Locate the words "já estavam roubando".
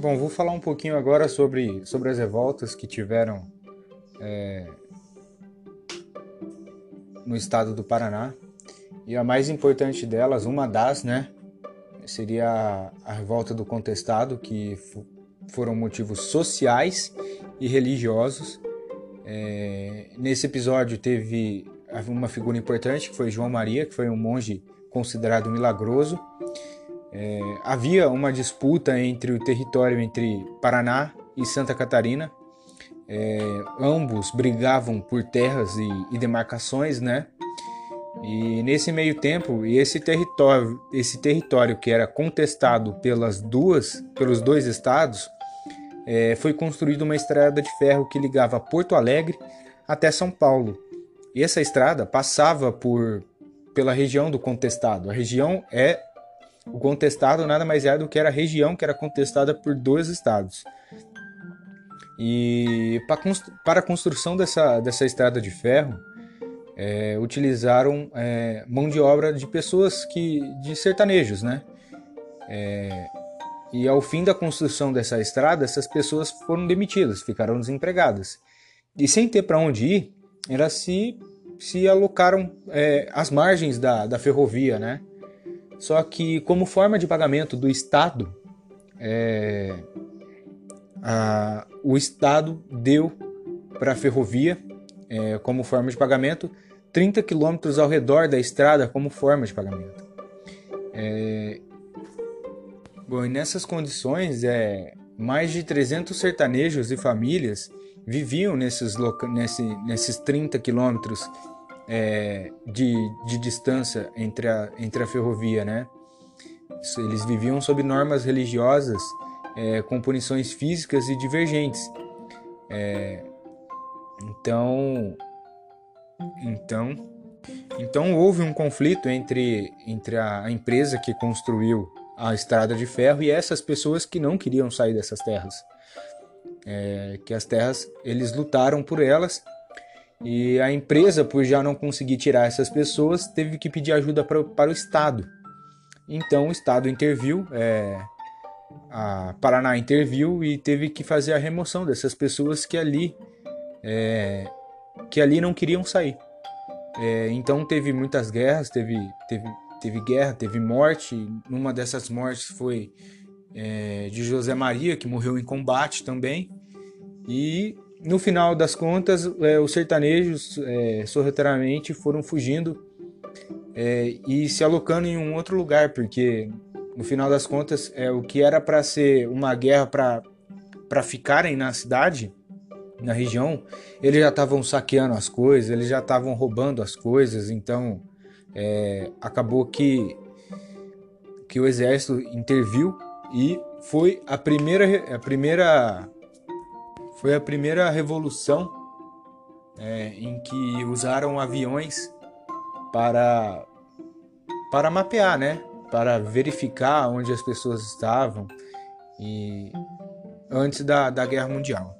185.88-186.82